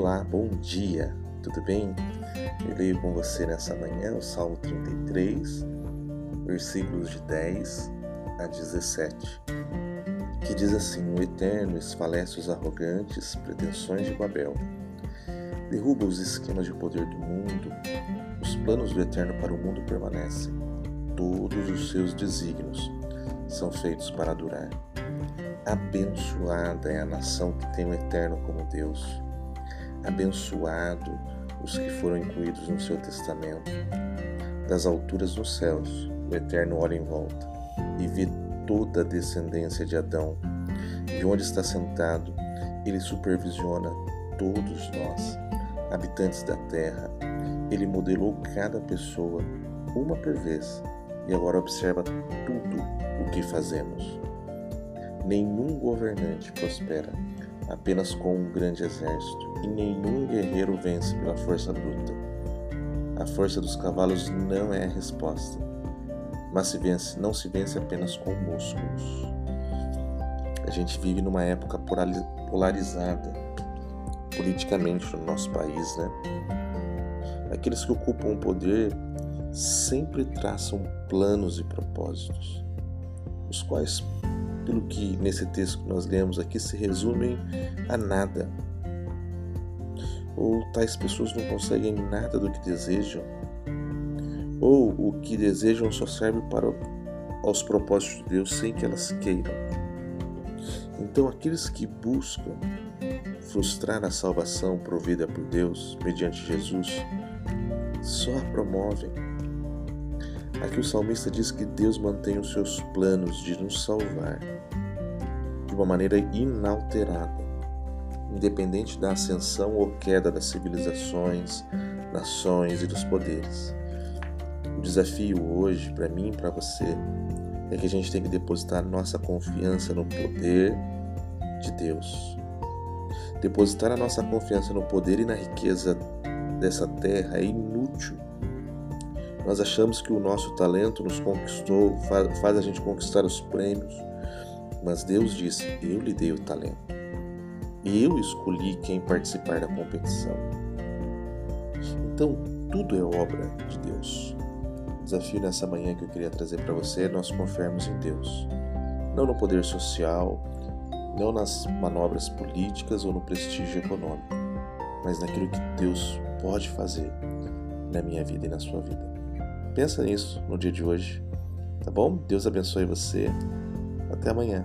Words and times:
Olá, 0.00 0.24
bom 0.24 0.48
dia, 0.62 1.14
tudo 1.42 1.60
bem? 1.60 1.94
Eu 2.66 2.74
leio 2.74 2.98
com 3.02 3.12
você 3.12 3.44
nessa 3.44 3.76
manhã 3.76 4.14
o 4.16 4.22
Salmo 4.22 4.56
33, 4.56 5.66
versículos 6.46 7.10
de 7.10 7.20
10 7.24 7.92
a 8.38 8.46
17, 8.46 9.42
que 10.40 10.54
diz 10.54 10.72
assim: 10.72 11.04
O 11.12 11.22
Eterno 11.22 11.76
esfalece 11.76 12.40
os 12.40 12.48
arrogantes 12.48 13.34
pretensões 13.44 14.06
de 14.06 14.14
Babel, 14.14 14.54
derruba 15.70 16.06
os 16.06 16.18
esquemas 16.18 16.64
de 16.64 16.72
poder 16.72 17.04
do 17.04 17.18
mundo, 17.18 17.70
os 18.40 18.56
planos 18.56 18.94
do 18.94 19.02
Eterno 19.02 19.38
para 19.38 19.52
o 19.52 19.58
mundo 19.58 19.82
permanecem, 19.82 20.54
todos 21.14 21.68
os 21.68 21.90
seus 21.90 22.14
desígnios 22.14 22.90
são 23.48 23.70
feitos 23.70 24.10
para 24.10 24.32
durar. 24.32 24.70
Abençoada 25.66 26.90
é 26.90 27.02
a 27.02 27.04
nação 27.04 27.52
que 27.52 27.76
tem 27.76 27.84
o 27.84 27.92
Eterno 27.92 28.38
como 28.46 28.64
Deus 28.64 29.20
abençoado 30.04 31.18
os 31.62 31.76
que 31.76 31.90
foram 31.90 32.18
incluídos 32.18 32.68
no 32.68 32.80
seu 32.80 32.96
testamento. 32.98 33.70
Das 34.68 34.86
alturas 34.86 35.34
dos 35.34 35.56
céus, 35.56 36.10
o 36.30 36.34
Eterno 36.34 36.78
olha 36.78 36.94
em 36.94 37.04
volta 37.04 37.48
e 37.98 38.06
vê 38.06 38.28
toda 38.66 39.00
a 39.00 39.04
descendência 39.04 39.84
de 39.84 39.96
Adão. 39.96 40.36
De 41.06 41.24
onde 41.26 41.42
está 41.42 41.62
sentado, 41.62 42.32
ele 42.86 43.00
supervisiona 43.00 43.90
todos 44.38 44.90
nós, 44.90 45.38
habitantes 45.90 46.42
da 46.44 46.56
terra. 46.68 47.10
Ele 47.70 47.86
modelou 47.86 48.36
cada 48.54 48.80
pessoa, 48.80 49.42
uma 49.94 50.16
por 50.16 50.34
vez, 50.38 50.82
e 51.28 51.34
agora 51.34 51.58
observa 51.58 52.02
tudo 52.02 52.82
o 53.26 53.30
que 53.30 53.42
fazemos. 53.42 54.20
Nenhum 55.26 55.78
governante 55.78 56.50
prospera 56.52 57.12
apenas 57.70 58.14
com 58.14 58.36
um 58.36 58.52
grande 58.52 58.82
exército, 58.82 59.54
e 59.62 59.68
nenhum 59.68 60.26
guerreiro 60.26 60.76
vence 60.76 61.14
pela 61.16 61.36
força 61.36 61.72
bruta. 61.72 62.12
A 63.18 63.26
força 63.26 63.60
dos 63.60 63.76
cavalos 63.76 64.28
não 64.28 64.74
é 64.74 64.84
a 64.84 64.88
resposta, 64.88 65.58
mas 66.52 66.68
se 66.68 66.78
vence, 66.78 67.18
não 67.18 67.32
se 67.32 67.48
vence 67.48 67.78
apenas 67.78 68.16
com 68.16 68.34
músculos. 68.34 69.26
A 70.66 70.70
gente 70.70 70.98
vive 71.00 71.22
numa 71.22 71.42
época 71.42 71.78
polarizada 71.78 73.32
politicamente 74.36 75.16
no 75.16 75.24
nosso 75.24 75.50
país, 75.50 75.96
né? 75.96 76.10
Aqueles 77.52 77.84
que 77.84 77.92
ocupam 77.92 78.28
o 78.28 78.36
poder 78.36 78.92
sempre 79.52 80.24
traçam 80.24 80.80
planos 81.08 81.58
e 81.58 81.64
propósitos, 81.64 82.64
os 83.48 83.62
quais 83.62 84.02
pelo 84.70 84.82
que 84.82 85.16
nesse 85.16 85.44
texto 85.46 85.82
que 85.82 85.88
nós 85.88 86.06
lemos 86.06 86.38
aqui 86.38 86.60
se 86.60 86.76
resumem 86.76 87.36
a 87.88 87.96
nada. 87.96 88.48
Ou 90.36 90.64
tais 90.72 90.96
pessoas 90.96 91.34
não 91.34 91.44
conseguem 91.48 91.92
nada 91.92 92.38
do 92.38 92.48
que 92.52 92.60
desejam, 92.60 93.22
ou 94.60 94.90
o 94.90 95.20
que 95.20 95.36
desejam 95.36 95.90
só 95.90 96.06
serve 96.06 96.40
para 96.42 96.68
aos 97.42 97.64
propósitos 97.64 98.18
de 98.18 98.30
Deus 98.30 98.52
sem 98.54 98.72
que 98.72 98.84
elas 98.84 99.10
queiram. 99.20 99.52
Então, 101.00 101.26
aqueles 101.26 101.68
que 101.68 101.86
buscam 101.86 102.56
frustrar 103.40 104.04
a 104.04 104.10
salvação 104.10 104.78
provida 104.78 105.26
por 105.26 105.44
Deus 105.46 105.98
mediante 106.04 106.46
Jesus 106.46 107.04
só 108.02 108.30
a 108.38 108.52
promovem 108.52 109.10
Aqui 110.62 110.78
o 110.78 110.84
salmista 110.84 111.30
diz 111.30 111.50
que 111.50 111.64
Deus 111.64 111.96
mantém 111.96 112.38
os 112.38 112.52
seus 112.52 112.80
planos 112.92 113.42
de 113.42 113.60
nos 113.60 113.82
salvar 113.82 114.38
de 115.66 115.74
uma 115.74 115.86
maneira 115.86 116.18
inalterada, 116.18 117.42
independente 118.30 118.98
da 118.98 119.12
ascensão 119.12 119.74
ou 119.74 119.92
queda 119.92 120.30
das 120.30 120.44
civilizações, 120.44 121.64
nações 122.12 122.82
e 122.82 122.86
dos 122.86 123.02
poderes. 123.04 123.74
O 124.76 124.82
desafio 124.82 125.42
hoje, 125.50 125.90
para 125.94 126.10
mim 126.10 126.28
e 126.28 126.36
para 126.36 126.50
você, 126.50 126.94
é 127.70 127.76
que 127.78 127.86
a 127.86 127.90
gente 127.90 128.12
tem 128.12 128.22
que 128.22 128.28
depositar 128.28 128.84
nossa 128.84 129.18
confiança 129.18 129.94
no 129.94 130.04
poder 130.04 130.76
de 131.62 131.72
Deus. 131.72 132.36
Depositar 133.40 133.92
a 133.92 133.96
nossa 133.96 134.22
confiança 134.22 134.74
no 134.74 134.82
poder 134.82 135.20
e 135.20 135.24
na 135.24 135.34
riqueza 135.34 135.96
dessa 136.60 136.86
terra 136.86 137.38
é 137.38 137.44
inútil 137.44 138.18
nós 139.46 139.60
achamos 139.60 140.00
que 140.00 140.12
o 140.12 140.20
nosso 140.20 140.54
talento 140.56 141.02
nos 141.02 141.18
conquistou, 141.20 141.96
faz 142.40 142.56
a 142.56 142.62
gente 142.62 142.80
conquistar 142.80 143.24
os 143.24 143.40
prêmios, 143.40 143.94
mas 144.82 145.04
Deus 145.04 145.34
disse: 145.34 145.78
Eu 145.82 146.00
lhe 146.00 146.12
dei 146.12 146.32
o 146.32 146.38
talento. 146.38 146.76
Eu 147.84 148.18
escolhi 148.18 148.76
quem 148.82 149.00
participar 149.00 149.60
da 149.60 149.68
competição. 149.68 150.36
Então, 152.12 152.36
tudo 152.70 152.96
é 152.96 153.02
obra 153.02 153.48
de 153.68 153.78
Deus. 153.78 154.36
O 155.00 155.04
desafio 155.04 155.40
nessa 155.40 155.66
manhã 155.66 155.94
que 155.94 156.04
eu 156.04 156.08
queria 156.08 156.30
trazer 156.30 156.60
para 156.62 156.74
você 156.74 157.04
é 157.04 157.08
nós 157.08 157.30
confiarmos 157.30 157.88
em 157.88 157.98
Deus. 157.98 158.46
Não 159.16 159.26
no 159.26 159.34
poder 159.34 159.64
social, 159.64 160.42
não 161.18 161.32
nas 161.32 161.66
manobras 161.80 162.28
políticas 162.28 163.04
ou 163.04 163.12
no 163.12 163.20
prestígio 163.22 163.78
econômico, 163.78 164.28
mas 165.02 165.18
naquilo 165.18 165.50
que 165.50 165.60
Deus 165.78 166.20
pode 166.40 166.68
fazer 166.70 167.10
na 167.90 168.02
minha 168.02 168.22
vida 168.22 168.46
e 168.46 168.48
na 168.48 168.58
sua 168.58 168.80
vida. 168.82 169.19
Pensa 169.74 170.02
nisso 170.02 170.42
no 170.48 170.58
dia 170.58 170.72
de 170.72 170.84
hoje, 170.84 171.22
tá 171.84 171.90
bom? 171.90 172.16
Deus 172.28 172.46
abençoe 172.46 172.84
você. 172.84 173.28
Até 174.10 174.30
amanhã. 174.30 174.64